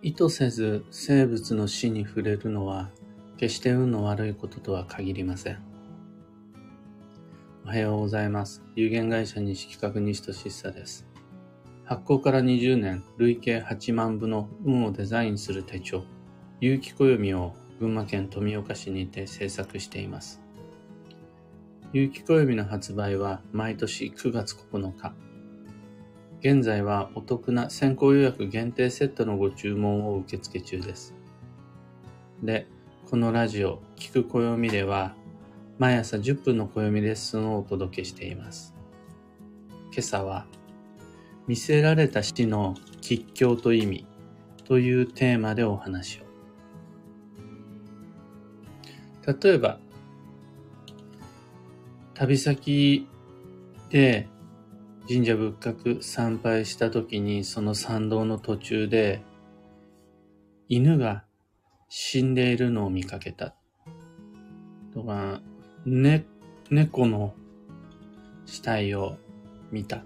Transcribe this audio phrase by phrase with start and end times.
[0.00, 2.88] 意図せず生物の死に触れるのは
[3.36, 5.58] 決して運の悪いこととは限りません。
[7.64, 8.62] おはようございます。
[8.76, 11.04] 有限会社西企画西俊久です。
[11.84, 16.04] 発行から20年、累計8万部の運をデザインする手帳、
[16.60, 20.40] 有機暦を群馬県富岡市にて制作しています。
[21.92, 25.12] 有機暦の発売は毎年9月9日。
[26.40, 31.12] 現在はお得な先行予約限定セットのご注文を受付中です。
[32.44, 32.68] で、
[33.10, 35.16] このラジオ、聞く暦では、
[35.78, 38.72] 毎朝10分の暦レッスンをお届けしています。
[39.90, 40.46] 今朝は、
[41.48, 44.06] 見せられた死の吉凶と意味
[44.64, 46.22] というテーマでお話を。
[49.26, 49.80] 例えば、
[52.14, 53.08] 旅先
[53.90, 54.28] で
[55.08, 59.22] 神社仏閣参拝した時にその参道の途中で
[60.68, 61.24] 犬が
[61.88, 63.54] 死んでいるのを見かけた。
[64.92, 65.40] とか、
[65.86, 66.26] ね、
[66.70, 67.32] 猫の
[68.44, 69.16] 死体を
[69.72, 70.02] 見た。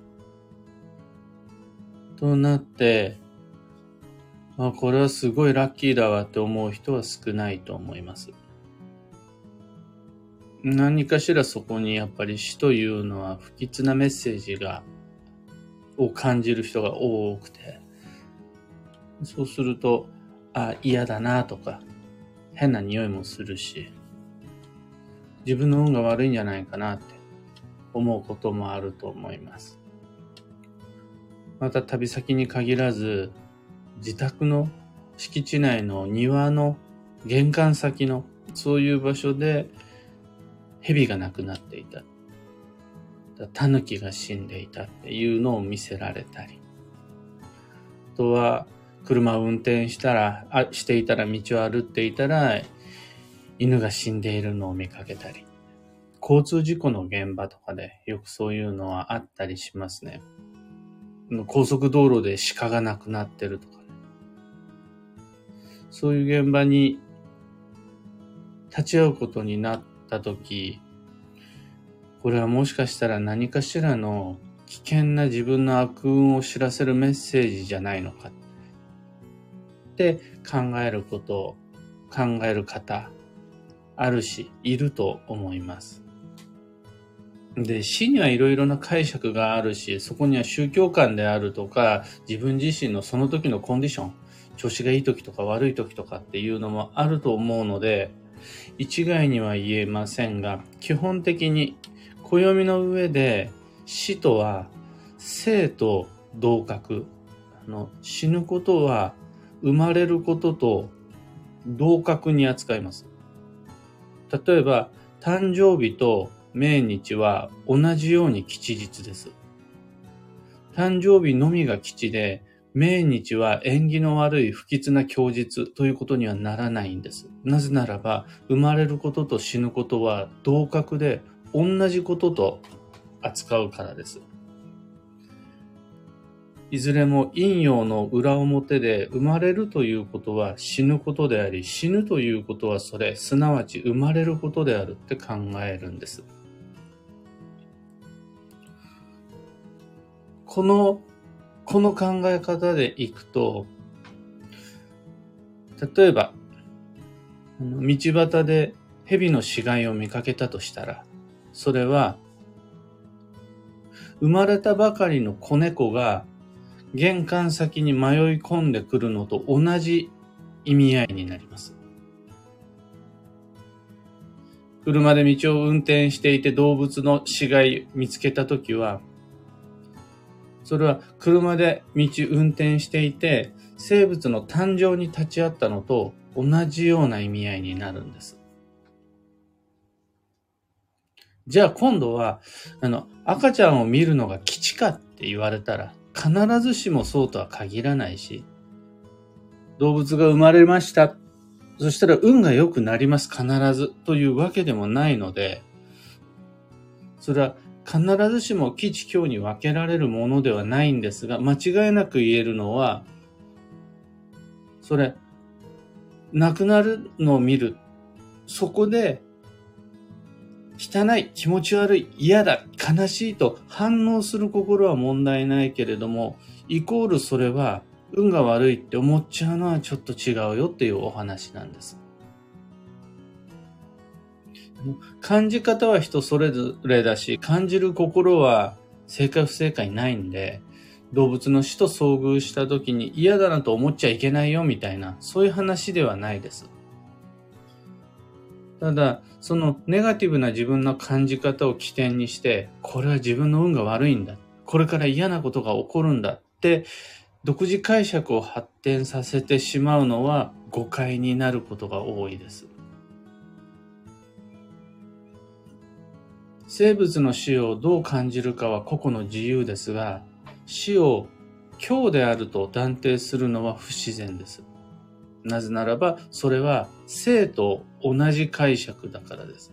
[2.17, 3.19] となって、
[4.57, 8.31] まあこれはすごいラッキーだわって思う人は少ないと思います。
[10.63, 14.85] 何かしらそこにやっぱり死というのは不吉なメッセージが
[15.97, 17.81] を感じる人が多くて、
[19.23, 20.09] そうすると、
[20.55, 21.81] あ、嫌だなとか、
[22.55, 23.93] 変な匂いもするし、
[25.45, 27.15] 自分の運が悪いんじゃないかなって
[27.95, 29.81] 思うこともあると思います。
[31.61, 33.31] また旅先に限らず、
[33.99, 34.69] 自宅の
[35.17, 36.77] 敷地内の庭の
[37.25, 39.69] 玄関先のそういう場所で
[40.81, 42.03] 蛇が亡くなっていた。
[43.49, 46.61] タヌキが死んでいたっていうのを見せられたり。
[48.15, 48.67] あとは、
[49.05, 52.61] 車を運転したら、あ、していたら道を歩っていたら、
[53.59, 55.45] 犬が死んでいるのを見かけたり。
[56.23, 60.23] 交通事故の現場とかでよくそういうのはあったりしますね。
[61.49, 63.85] 高速道路で鹿が亡くなってるとかね。
[65.91, 67.01] そういう現場に
[68.71, 70.81] 立ち会うことになったとき、
[72.23, 78.33] これはもしかしたら何かしらの危険な自分の悪運を知らせるメッセージじゃないのかっ
[79.97, 81.57] て考えることを
[82.11, 83.11] 考える方
[83.97, 86.03] あるしいると思います。
[87.57, 94.15] で、死にはいろいろな解釈があるし、そこには宗教観であるとか、自分自身のその時のコンディション、
[94.57, 98.11] 調子がいい時とか悪い時とかっていうのもあると思うので、
[98.79, 101.77] 一概には言えませんが、基本的に
[102.33, 103.51] 暦の上で
[103.85, 104.67] 死とは
[105.19, 107.05] 生と同格。
[107.67, 109.13] あの死ぬことは
[109.61, 110.89] 生まれることと
[111.67, 113.07] 同格に扱います。
[114.47, 114.89] 例えば、
[115.21, 119.31] 誕生日と命日は同じように吉日です。
[120.75, 127.29] 誕生日のみが吉で、命日は縁起の悪い不吉な供日ということにはならないんです。
[127.45, 131.21] なぜならば、生まれることと死ぬことは同格で
[131.55, 132.61] 同じことと
[133.21, 134.21] 扱うからです。
[136.73, 146.25] いずれも陰陽の裏表で生まれるということは死ぬことであり、死ぬということはそれ、すなわち生まれることであるって考えるんです。
[150.47, 151.03] この、
[151.67, 153.67] この考え方でいくと、
[155.95, 156.33] 例えば、
[157.61, 158.75] 道端で
[159.05, 161.05] 蛇の死骸を見かけたとしたら、
[161.53, 162.17] それは、
[164.21, 166.25] 生まれたばかりの子猫が
[166.95, 170.11] 玄関先に迷い込んでくるのと同じ
[170.65, 171.75] 意味合いになります。
[174.85, 179.01] 車で道を運転していて動物の死骸見つけたときは、
[180.65, 188.42] それは車で道運転していて生物の誕生に立ち会ったのと同じような意味合いになるんです。
[191.47, 192.41] じゃあ今度は、
[192.81, 198.45] あの、赤ちゃんを見るのが基地かって言われたら、必ずしもそうとは限らないし、
[199.79, 201.17] 動物が生まれました。
[201.79, 203.45] そしたら運が良くなります、必
[203.75, 203.93] ず。
[204.05, 205.63] というわけでもないので、
[207.19, 208.01] それは必
[208.31, 213.05] ずしも基地教に分けられるものではないんですが、間違いなく言えるのは、
[214.81, 215.15] それ、
[216.33, 217.77] 亡くなるのを見る。
[218.47, 219.23] そこで
[220.85, 226.37] 汚い、気持ち悪い、嫌だ、悲しいと反応する心は問題ないけれども、
[226.69, 227.83] イコールそれは
[228.13, 231.99] 運が悪いって思っちゃうのはちょっと違うよっていうお話なんです。
[235.21, 238.77] 感じ方は人それぞれだし、感じる心は
[239.07, 240.61] 正解不正解ないんで、
[241.13, 246.69] 動物の死と遭遇した時に嫌だなと思っちゃいけないよみたいな、そういう話ではないです。
[248.83, 254.37] ただ、そのネガティブな自分の感じ方を起点にして、これは自分の運が悪いんだ。
[254.67, 256.85] これから嫌なことが起こるんだって、
[257.45, 262.67] 独自解釈を発展させてしまうのは誤解になることが多いです。
[266.67, 270.25] 生物の死をどう感じるかは個々の自由ですが、
[270.67, 271.29] 死を
[271.79, 274.65] 今日であると断定するのは不自然です。
[275.45, 279.73] なぜならば、それは生と同じ解釈だからです。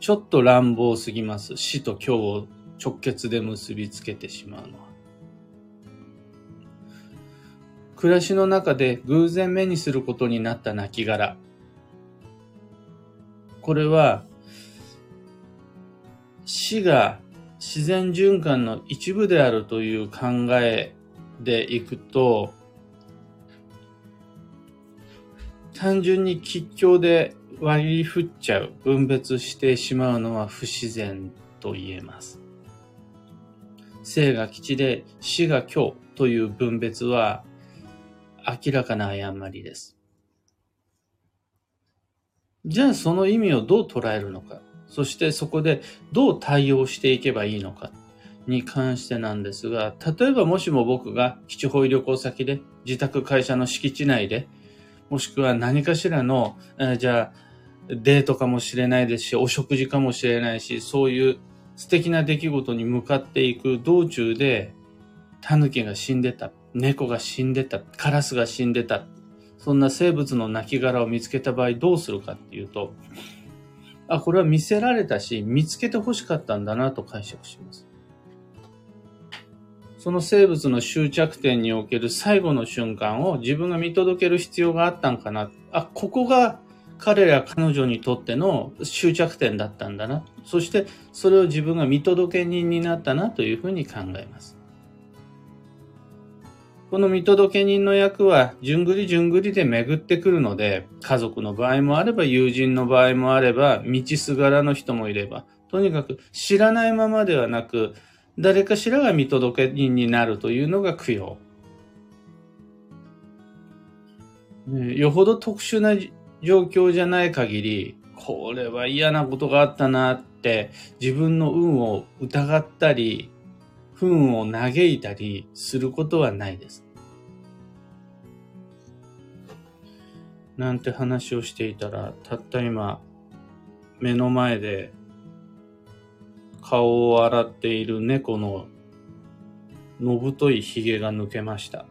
[0.00, 1.56] ちょっと乱暴すぎます。
[1.56, 2.46] 死と今日を
[2.82, 4.86] 直結で結びつけてしまうのは。
[7.96, 11.36] 暮らしの中で偶然目にすることになった亡骸。
[13.62, 14.24] これは、
[16.44, 17.18] 死が
[17.58, 20.94] 自然循環の一部であるという考え
[21.40, 22.52] でいくと、
[25.76, 31.30] 単純に吉凶で割り振っちゃう、分別してしまうのは不自然
[31.60, 32.40] と言えます。
[34.02, 37.44] 生が吉で死が凶という分別は
[38.46, 39.96] 明らかな誤りです。
[42.64, 45.82] じゃあその意味をどう捉えるのか、そしてそこで
[46.12, 47.90] どう対応していけばいいのか
[48.46, 54.48] に関してなんですが、例えばもしも僕が基地保医旅行先で自宅会社の敷地内で、
[55.10, 57.46] もしくは何かしらの、えー、じゃあ
[57.88, 61.38] デートかもしれないですし、お食事かもしれないし、そういう
[61.76, 64.74] 素敵な出来事に向かっていく道中で、
[65.40, 69.06] 狸が死んでた、猫が死んでた、カラスが死んでた、
[69.58, 72.94] そんな生物の亡骸を見つけた場合どうするかっていうと、
[74.08, 77.85] あ、これは見せられたし、見つけて欲しかったんだなと解釈します。
[80.06, 85.50] その生物の終着点における最後の瞬間を自分が見届ける必要があったんかな。
[85.72, 86.60] あ、ここが
[86.96, 90.24] 彼ら彼女にとっての終着点だったんだな。
[90.44, 94.56] そしてそれを自分が見届け人になったなというふうに考えます。
[96.92, 107.94] この見届け人の役は、じゅんぐりじゅんぐりで巡ってくるので、家族の場合もあれば、友人の場合もあれば、道すがらの人もいれば、とにかく知らないままではなく、
[108.38, 111.38] 誰かしらが見届け人になるというのが供養。
[114.68, 115.94] よほど特殊な
[116.42, 123.30] 状況じゃない限り、これは嫌なことがあったなって自分の運を疑ったり、
[123.94, 126.84] 不運を嘆いたりすることはないです。
[130.56, 133.00] なんて話をしていたら、たった今、
[134.00, 134.92] 目の前で
[136.68, 138.66] 顔を洗っている猫の
[140.00, 141.86] のぶとい髭が抜けました。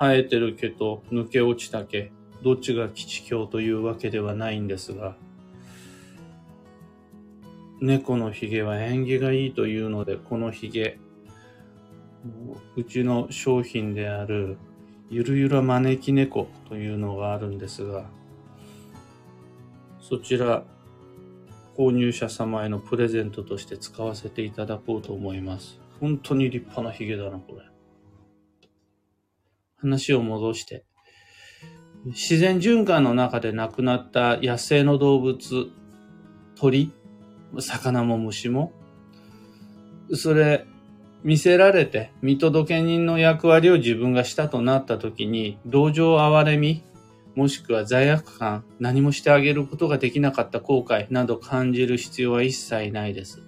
[0.00, 2.10] 生えてる毛と抜け落ちた毛、
[2.42, 5.14] どっちが基地境というわけではないんですが、
[7.80, 10.98] 猫のひげは縁起がいいというので、このひげ、
[12.76, 14.58] うちの商品である
[15.10, 18.10] ゆるゆら招き猫というのがあるんですが、
[20.00, 20.64] そちら
[21.80, 25.80] 購入者様へのプレゼントとして使わせていただこうと思います。
[25.98, 27.62] 本当に立派なヒゲだな、これ。
[29.78, 30.84] 話を戻して、
[32.04, 35.70] 自然循環の中で亡くなった野生の動物、
[36.54, 36.92] 鳥、
[37.58, 38.74] 魚も虫も、
[40.12, 40.66] それ、
[41.24, 46.82] 見せられて、見届け人の役割を自分がしたとなった時に、同情哀れみ、
[47.34, 53.42] もしくは罪悪感、何もしてあげることができなかった後悔など感じる必要は一切ないです。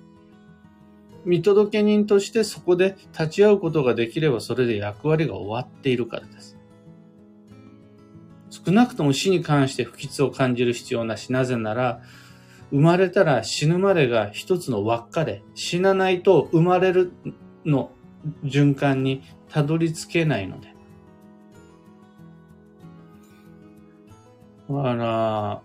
[1.25, 6.59] 見届け人としてそこで立ち会うことができればそれで役割が終わっているからです。
[8.53, 12.03] 少なくとも死に関して不吉を感じる必要なし、なぜなら、
[12.71, 17.13] 生まれたら死ぬまでが一つの輪っかで、死なないと生まれる
[17.65, 17.91] の
[18.45, 20.72] 循環にたどり着けないので。
[24.69, 25.63] だから、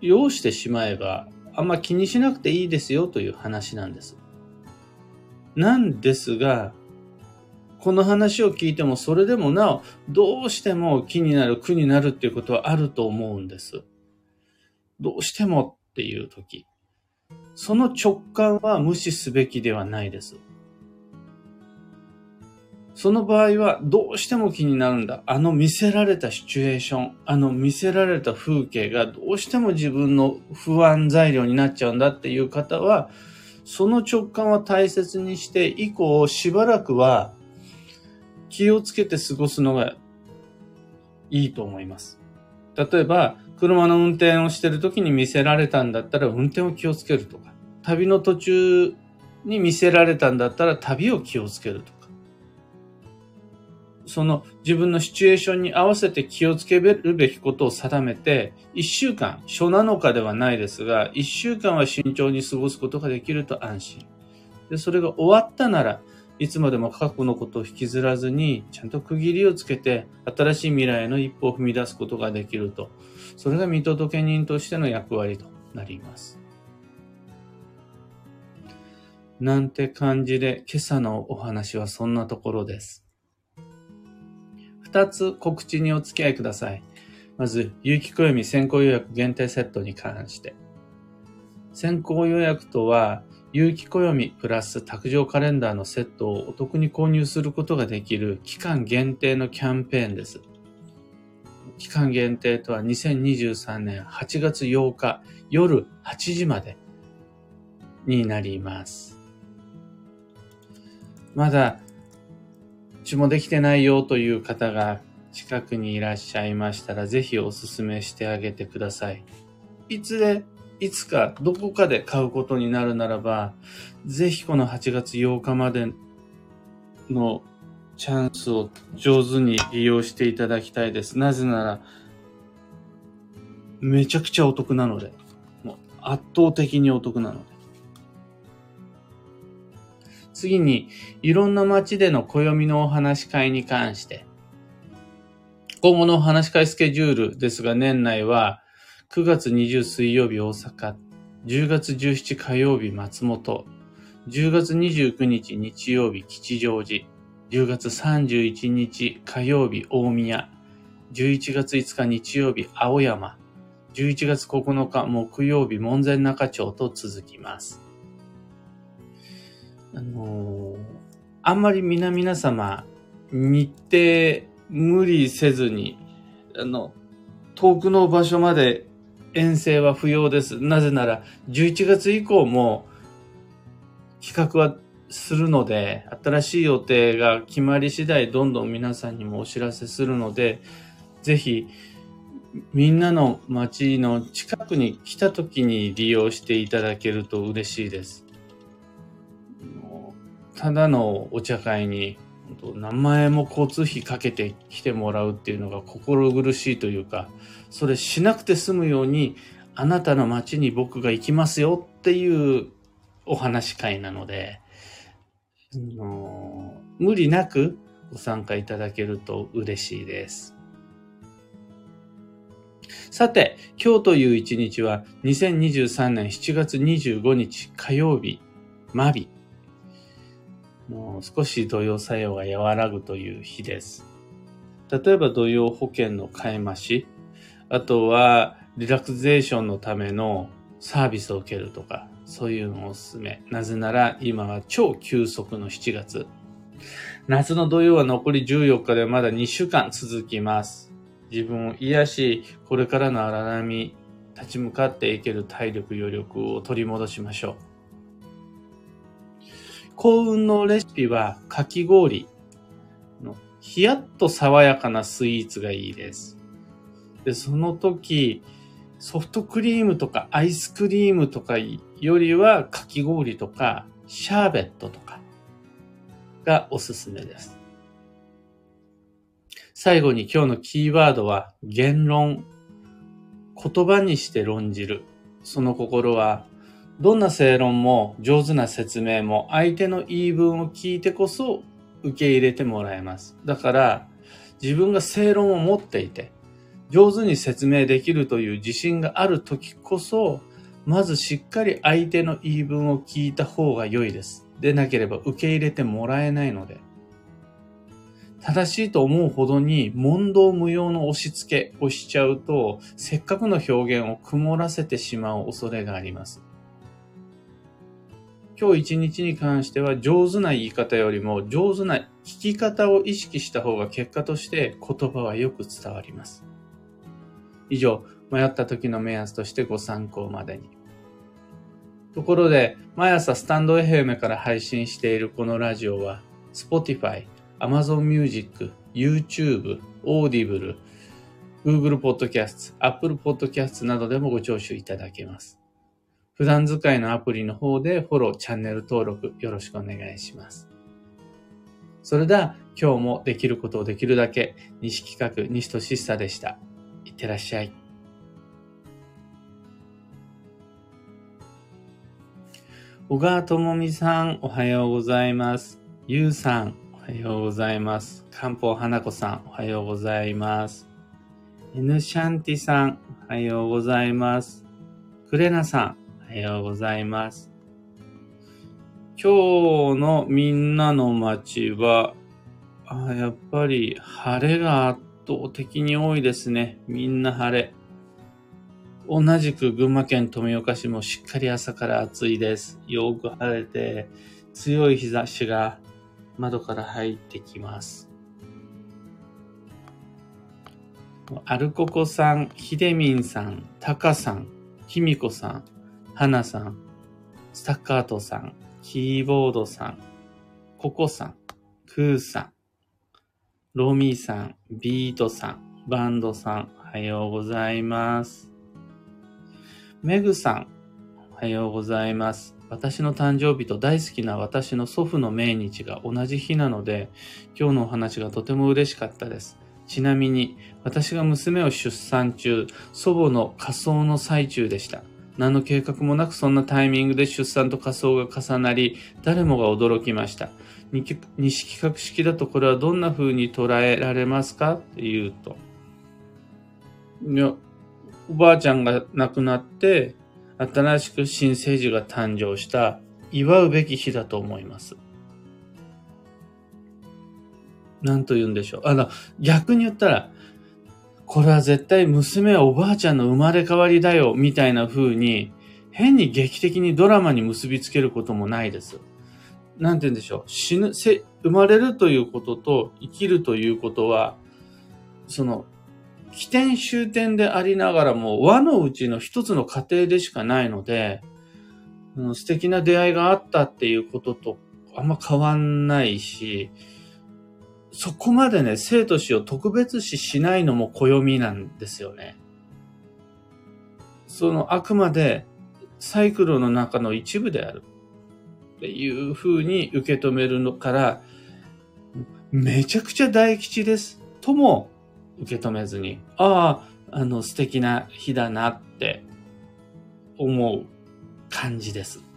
[0.00, 4.16] 要してしまえば、あんま気にしなくていいですよという話なんです。
[5.54, 6.72] なんですが、
[7.78, 13.82] この話を聞いてもそれでもなお、どうしても気になる、苦になるっていうことはあると思うんです。
[15.00, 16.64] どうしてもっていう時、
[17.54, 20.36] その直感は無視すべきではないです。
[22.94, 25.22] その場合はどうしても気になるんだ。
[25.26, 33.08] あの見せられたシチュエーション、あの見せられた風景がどうしても自分の不安材料になっちゃうんだっていう方は、
[33.64, 37.32] その直感は大切にして以降しばらくは
[38.50, 39.94] 気をつけて過ごすのが
[41.30, 42.20] いいと思います。
[42.76, 48.94] 例えば、車の運転をしてる時に見せられたんだったら運転を気をつけるとか、旅の途中
[49.44, 52.01] に見せられたんだったら旅を気をつけるとか、
[54.12, 64.06] その自分のシチュエーションに合わせて気をつけるべきことを定めて、一週間、初7日ではないですが、一週間は慎重に過ごすことができると安心。
[64.68, 66.02] で、それが終わったなら、
[66.38, 72.90] いつまでも過去のことを引きずらずに、ちゃんと区切りをつけて、新しい未来への一歩を踏み出すことができると。
[73.38, 76.38] それが見届け人としての役割となります。
[79.40, 83.01] なんて感じで、今朝のお話はそんなところです。
[84.92, 86.82] 二つ告知にお付き合いください。
[87.38, 90.54] まず、有機暦先行予約限定セットに関して。
[91.72, 93.22] 先行予約とは、
[93.54, 100.42] 有機暦プラス卓上カレンダーのセットをお得に購入することができる期間限定のキャンペーンです。
[101.78, 106.76] 期間限定とは2023年8月8日夜8時まで
[108.06, 109.16] になります。
[111.34, 111.80] まだ
[113.04, 115.00] 注文できてないよという方が
[115.32, 119.24] 近くにいらっしゃいましたら、ぜひお勧めしてあげてください。
[119.88, 120.44] いつで、
[120.80, 123.54] いつかどこかで買うことになるならば、
[124.06, 125.92] ぜひこの8月8日まで
[127.08, 127.42] の
[127.96, 131.18] チャンスを上手に利用していただきたいです。
[131.18, 131.80] なぜなら、
[133.80, 135.12] めちゃくちゃお得なので、
[135.64, 137.51] もう圧倒的にお得なので。
[140.32, 140.88] 次に、
[141.22, 144.26] いろんな街での暦のお話し会に関して、
[145.82, 148.62] 今後のお話し会スケジュールですが、年内は
[149.10, 150.94] 9月20水曜日大阪、
[151.44, 153.66] 10月17火曜日松本、
[154.28, 157.04] 10月29日日曜日吉祥寺、
[157.50, 160.48] 10月31日火曜日大宮、
[161.12, 163.36] 11月5日日曜日青山、
[163.92, 167.81] 11月9日木曜日門前仲町と続きます。
[169.94, 170.76] あのー、
[171.42, 172.84] あんまり皆々様、
[173.30, 175.98] 日程無理せずに、
[176.56, 176.92] あの、
[177.54, 178.86] 遠くの場所まで
[179.34, 180.60] 遠征は不要です。
[180.60, 182.86] なぜなら、11月以降も
[184.20, 184.76] 企画は
[185.10, 190.62] するので、新しい予定が決まり次第、どんどん皆さんにもお知らせするので、
[191.22, 191.66] ぜひ、
[192.72, 198.21] みんなの街の近くに来た時に利用していただけると嬉しいです。
[200.62, 202.16] ただのお茶会に
[202.76, 207.28] 何万円も交通費かけて来てもらうっていうのが心苦しいというか、
[207.68, 209.34] それしなくて済むように、
[209.74, 212.68] あなたの街に僕が行きますよっていう
[213.26, 214.60] お話会なので、
[215.74, 217.76] の無理なく
[218.12, 220.54] ご参加いただけると嬉しいです。
[223.10, 228.38] さて、今日という一日は2023年7月25日火曜日、
[228.92, 229.31] マビ。
[230.92, 234.04] もう少し土曜作用が和らぐという日です。
[234.90, 237.06] 例えば土曜保険の買い増し、
[237.70, 243.42] あとはリラクゼーションのためのサービスを受けるとか、そういうのをおすすめ。
[243.50, 246.26] なぜなら今は超急速の7月。
[247.26, 250.92] 夏の土曜は残り14日でまだ2週間続きます。
[251.30, 253.94] 自分を癒し、これからの荒波、
[254.34, 257.71] 立ち向かっていける体力余力を取り戻しましょう。
[259.96, 262.26] 幸運のレシピはかき氷
[263.22, 266.38] のひやっと爽やかなスイーツがいいです。
[267.24, 268.42] で、その時、
[268.98, 275.20] ソフトクリームとかアイスクリームとかよりはかき氷とかシャーベットとか
[276.44, 277.58] がおすすめです。
[279.74, 282.44] 最後に今日のキーワードは言論。
[283.62, 285.02] 言葉にして論じる。
[285.42, 286.46] その心は
[287.02, 291.64] どんな正論も上手な説明も相手の言い分を聞いてこそ
[292.04, 293.36] 受け入れてもらえます。
[293.44, 294.06] だから
[294.62, 296.30] 自分が正論を持っていて
[296.90, 300.42] 上手に説明できるという自信がある時こそ
[300.86, 304.46] まずしっかり相手の言い分を聞いた方が良いです。
[304.60, 306.78] でなければ受け入れてもらえないので。
[308.40, 316.42] 正しいと思うほどに問答無用の押し付けをしちゃうと、せっかくの表現を曇らせてしまう恐れがあります。
[318.62, 326.44] 今日一日に関しては上手な言い方よりも上手な聞き方を意識した方が結果として言葉はよく伝わります。
[327.70, 330.70] 以上、迷った時の目安としてご参考までに。
[332.14, 337.26] ところで、毎朝スタンド FM から配信しているこのラジオは、Spotify、
[337.58, 340.76] Amazon Music、YouTube、Audible、
[341.64, 345.61] Google Podcasts、Apple Podcasts などでもご聴取いただけます。
[346.34, 350.68] 普段使いのアプリの方でフォロー、チャンネル登録よろしくお願いします。
[352.02, 356.58] それでは今日もできることをできるだけ西企画西俊久でした。
[357.04, 357.72] いってらっしゃい。
[363.08, 365.78] 小川智美さん、おはようございます。
[366.08, 368.26] ゆうさん、おはようございます。
[368.30, 370.88] 漢方花子さん、おはようございます。
[371.74, 372.98] N シャンティさん、
[373.28, 374.64] おはようございます。
[375.28, 376.01] クレナさん、
[376.32, 377.50] おはようございます。
[379.22, 382.14] 今日のみんなの街は、
[382.86, 386.80] あやっぱり晴れが圧倒的に多いですね。
[386.88, 387.74] みんな晴れ。
[389.06, 392.80] 同じく群馬県富岡市もしっかり朝から暑いです。
[392.86, 394.08] よく晴れて、
[394.54, 395.80] 強い日差しが
[396.38, 398.10] 窓から入ってきます。
[401.44, 404.46] アルココさん、ヒデミンさん、タカさん、
[404.88, 405.64] キミコさん、
[406.14, 406.76] ハナさん、
[407.54, 409.98] スタッカートさん、キーボードさん、
[410.76, 411.34] ココさん、
[411.86, 412.52] クーさん、
[413.72, 418.52] ロミーさん、ビートさん、バンドさん、おはようございます。
[420.02, 420.66] メグさん、
[421.32, 422.54] おはようございます。
[422.68, 427.10] 私の誕生日と大好きな私の祖父の命日が同じ日なので、
[427.58, 429.58] 今日のお話がとても嬉しかったです。
[429.86, 435.02] ちなみに、私が娘を出産中、祖母の仮装の最中でした。
[435.38, 440.50] 何の計画もなくそんなタイミングで出産と仮装が重なり、誰もが驚きました。
[441.38, 444.74] 西企画式だとこれはどんな風に捉えられますか？
[444.74, 445.56] って言うと。
[447.24, 447.54] いや、
[448.30, 450.14] おばあちゃんが亡くなって、
[450.58, 454.96] 新しく新生児が誕生した、祝うべき日だと思います。
[458.02, 458.80] なんと言うんでしょう。
[458.84, 459.08] あの、
[459.40, 460.30] 逆に言ったら、
[461.32, 465.50] これは絶対娘はおばあちゃんの生まれ変わりだよ、みたいな風に、
[465.90, 469.00] 変に劇的にドラマに結びつけることもないです。
[469.78, 470.42] なんて言うんでしょう。
[470.46, 474.36] 死ぬ、生まれるということと生きるということは、
[475.26, 475.64] その、
[476.32, 481.22] 起点終点でありながらも和のうちの一つの過程でしかないので、
[482.34, 484.58] 素敵な出会いがあったっていうことと
[484.94, 486.68] あんま変わんないし、
[487.92, 492.36] そこまでね、生と死を特別視しないのも暦なんですよね。
[494.26, 495.44] そのあくまで
[495.98, 497.82] サイクルの中の一部である
[498.76, 501.22] っていう風に受け止めるのから、
[502.50, 504.90] めちゃくちゃ大吉ですとも
[505.40, 509.22] 受け止めずに、ああ、あの素敵な日だなって
[510.38, 510.86] 思う
[511.50, 512.31] 感じです。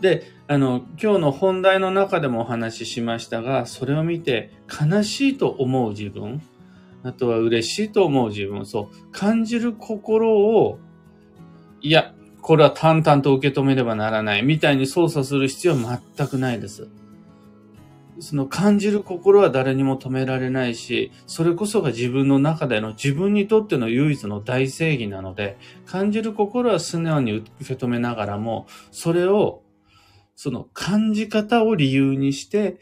[0.00, 6.42] で、あの、今日の本題の中でもお話ししましたが、それを見て悲しいと思う自分、
[7.02, 10.78] あとは嬉しいと思う自分、そう、感じる心を、
[11.80, 16.88] いや、これは淡々と受け止めればならない、みたいに操作する必要は全くないです。
[18.20, 29.62] その感じる心は誰にも止められないし、それこそが自分の中での自分にとっての唯一の大正義なので、感じる心は素直に受け止めながらも、それを、
[30.36, 32.78] その感じ方を理由にして、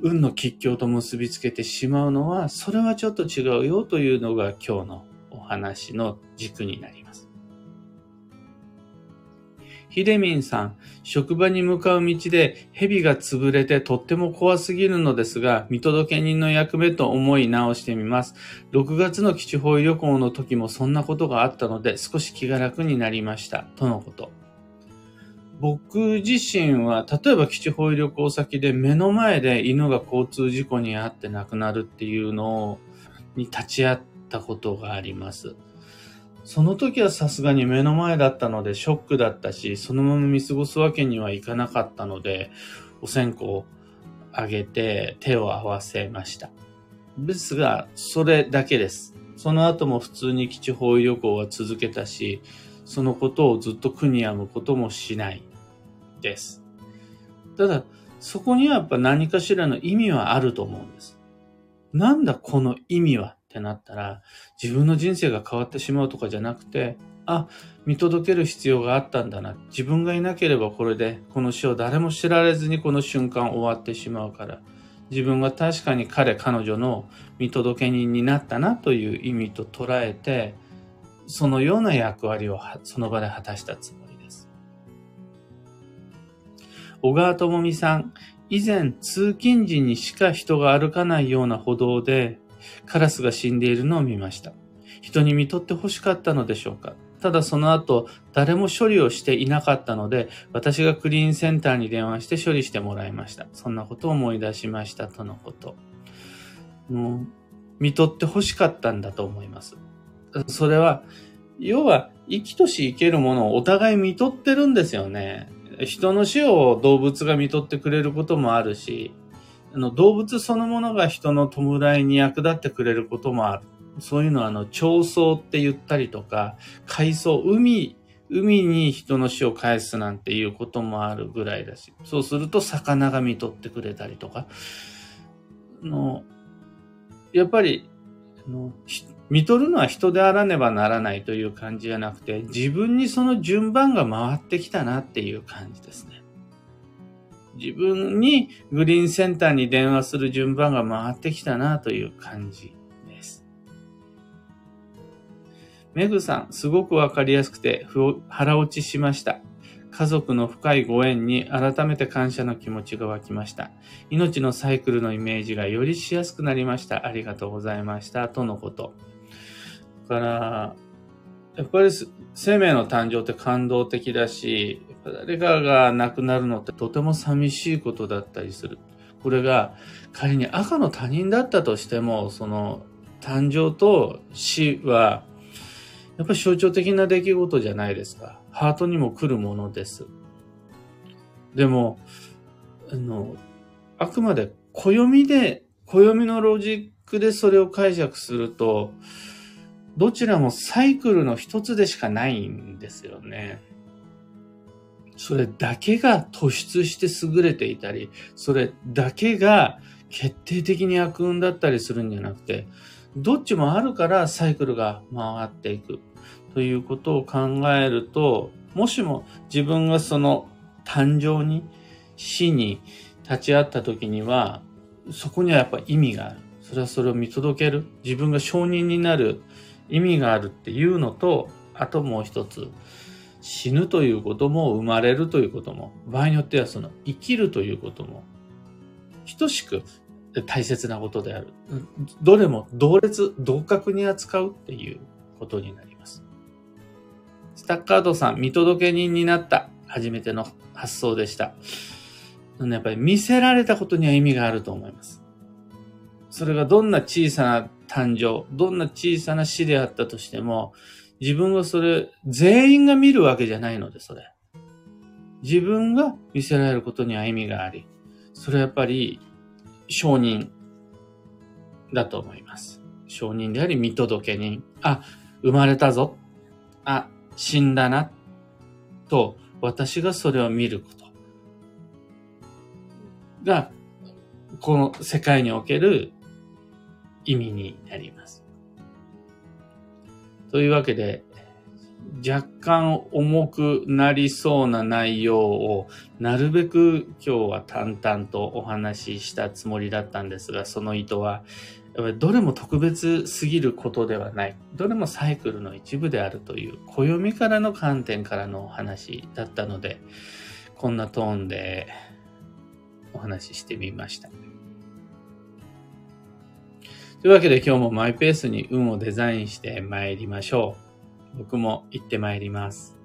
[0.00, 7.25] 運の吉祥と結びつけてしまうのは、それはちょっと違うよというのが今日のお話の軸になります。
[9.88, 18.34] ヒデミンさん、職場に向かう道で蛇が潰れてとっても怖すぎるのですが、見届け人の役目と思い直してみます。
[18.72, 23.64] 6月の基地方位旅行の時もそんなことがあったので、少し気が楽になりました。
[23.76, 24.30] とのこと。
[25.60, 32.78] 僕自身は、例えば基地方位旅行先で目の前で犬が交通事故に遭って亡くなるっていうの
[33.36, 35.56] に立ち会ったことがあります。
[36.46, 42.52] その時はさすがに目の前だったのでショックだったし、そのまま見過ごすわけにはいかなかったので、
[43.02, 43.64] お線香を
[44.30, 46.50] あげて手を合わせました。
[47.18, 49.16] ですが、それだけです。
[49.36, 52.40] その後も普通に基地方位旅行は続けたし、
[52.84, 55.42] そのことをずっと苦に病むこともしない
[56.20, 56.62] です。
[57.56, 57.82] ただ、
[58.20, 61.18] そこにはやっぱ何かしらの意味はあると思うんです。
[61.92, 64.22] なんだこの意味はってなったら、
[64.62, 67.48] 自分の人生が変わってしまうとかじゃなくて、あ、
[67.86, 69.56] 見届ける必要があったんだな。
[69.70, 74.60] 自分がいなければこれで、この死を誰も知られずにこの瞬間終わってしまうから、
[75.10, 80.54] 自分が確かに彼、彼女の見届け人になったなという意味と捉えて、
[81.26, 84.48] そのような役割をその場で果たしたつもりです。
[87.00, 88.12] 小川智美さん、
[88.48, 92.38] 以前通勤時にしか人が歩かないような歩道で
[92.86, 94.52] カラスが死んでいるのを見ました。
[95.02, 103.46] 人に見とって欲しかったのでしょうかただその後、誰も処理をしていなかったので、私がクリーンセンターに電話して処理してもらいました。
[103.52, 105.76] そんなことを思い出しましたとのこと。
[106.90, 107.26] もう、
[107.78, 109.76] 見とって欲しかったんだと思います。
[110.46, 111.02] それは、
[111.58, 115.48] 要は、生きとし生けるものをお互い見とってるんですよね。
[115.80, 119.12] 人の死を動物が見とってくれることもあるし、
[119.76, 123.62] あの動物そのものが人の弔いに役立ってくれることもある。
[123.98, 127.94] そういうのは、あの、調層って言ったりとか、海藻、海、
[128.30, 134.46] 海に人の死を返すなんていうこともあるぐらいだし、そうすると魚が見とってくれたりとか、
[135.82, 136.22] の、
[137.34, 137.90] やっぱり、
[138.48, 138.72] の
[139.28, 146.22] 見とるのは人であらねばならないという感じじゃなくて、自分にその順番が回ってきたなっていう感じですね。
[147.58, 152.74] 自分にグリーンセンターに電話する順番が回ってきたなという感じ
[153.08, 153.44] です
[155.94, 157.86] メグさん、すごくわかりやすくて
[158.28, 159.40] 腹落ちしました。
[159.90, 163.70] 家族の深いご縁に改めて感謝の気持ちが湧きました。
[164.10, 167.06] 命のサイクルのイメージがよりしやすくなりました。
[167.06, 168.28] ありがとうございました。
[168.28, 168.92] とのこと。
[170.06, 170.76] だから、
[171.56, 171.90] やっぱり
[172.34, 178.78] 生命の誕生って感動的だし、誰かが亡くなるのってとても寂しいことだったりする。
[179.22, 179.74] これが
[180.12, 182.82] 仮に赤の他人だったとしても、その
[183.20, 185.24] 誕生と死は
[186.16, 188.40] やっぱり象徴的な出来事じゃないですか。
[188.50, 190.06] ハートにも来るものです。
[191.54, 191.98] でも、
[192.90, 193.36] あの、
[193.98, 198.92] あくまで暦で、暦のロジックでそれを解釈すると、
[199.96, 203.60] どちらもサイクルの一つでしかないんですよね。
[205.16, 212.66] それだけが突出して優れていたり、それだけが決定的に悪運だったりするんじゃなくて、
[213.16, 216.00] どっちもあるからサイクルが回っていく
[216.54, 220.48] ということを考えると、もしも自分がその
[220.84, 221.64] 誕生に、
[222.16, 222.80] 死に
[223.24, 224.62] 立ち会った時には、
[225.12, 226.36] そこにはやっぱ意味がある。
[226.62, 227.86] それはそれを見届ける。
[228.04, 229.40] 自分が承認になる
[229.88, 232.68] 意味があるっていうのと、あともう一つ、
[233.46, 238.24] 死ぬということも生まれるということも、場合によってはその生きるということも、
[239.38, 239.84] 等しく
[240.46, 241.46] 大切なことである。
[242.22, 244.98] どれも同列、同格に扱うっていう
[245.38, 246.24] ことになります。
[247.54, 251.54] スタッカードさん、見届け人になった初めての発想でした。
[252.60, 255.22] やっぱり見せられたことには意味があると思います。
[256.30, 260.72] それがどんな小さな誕生、どんな小さな死であったとしても、
[261.20, 264.32] 自分はそれ、全員が見るわけじゃないので、それ。
[265.42, 267.86] 自分が見せられることには意味があり、
[268.34, 269.20] それはやっぱり
[269.88, 270.50] 承認
[271.94, 272.82] だと思います。
[273.06, 274.62] 承認であり見届け人。
[274.82, 275.02] あ、
[275.42, 276.16] 生まれたぞ。
[276.84, 278.10] あ、死んだな。
[279.08, 281.06] と、私がそれを見ること
[283.44, 283.70] が、
[284.60, 286.12] この世界における
[287.24, 288.45] 意味になります。
[290.50, 291.24] というわけで、
[292.26, 301.42] 若干重くなりそうな内容をなるべく今日は淡々とお話ししたつもりだったんですが、その意図は、
[302.18, 304.56] どれも特別すぎることではない。
[304.74, 310.00] どれもサイクルの一部であるという、暦からの観点からのお話だったので、
[310.74, 311.88] こんなトーンで
[313.14, 314.28] お話ししてみました。
[317.26, 320.76] というわけで今日もマイペースに運をデザインして参りましょ
[321.34, 321.38] う。
[321.38, 322.95] 僕も行って参ります。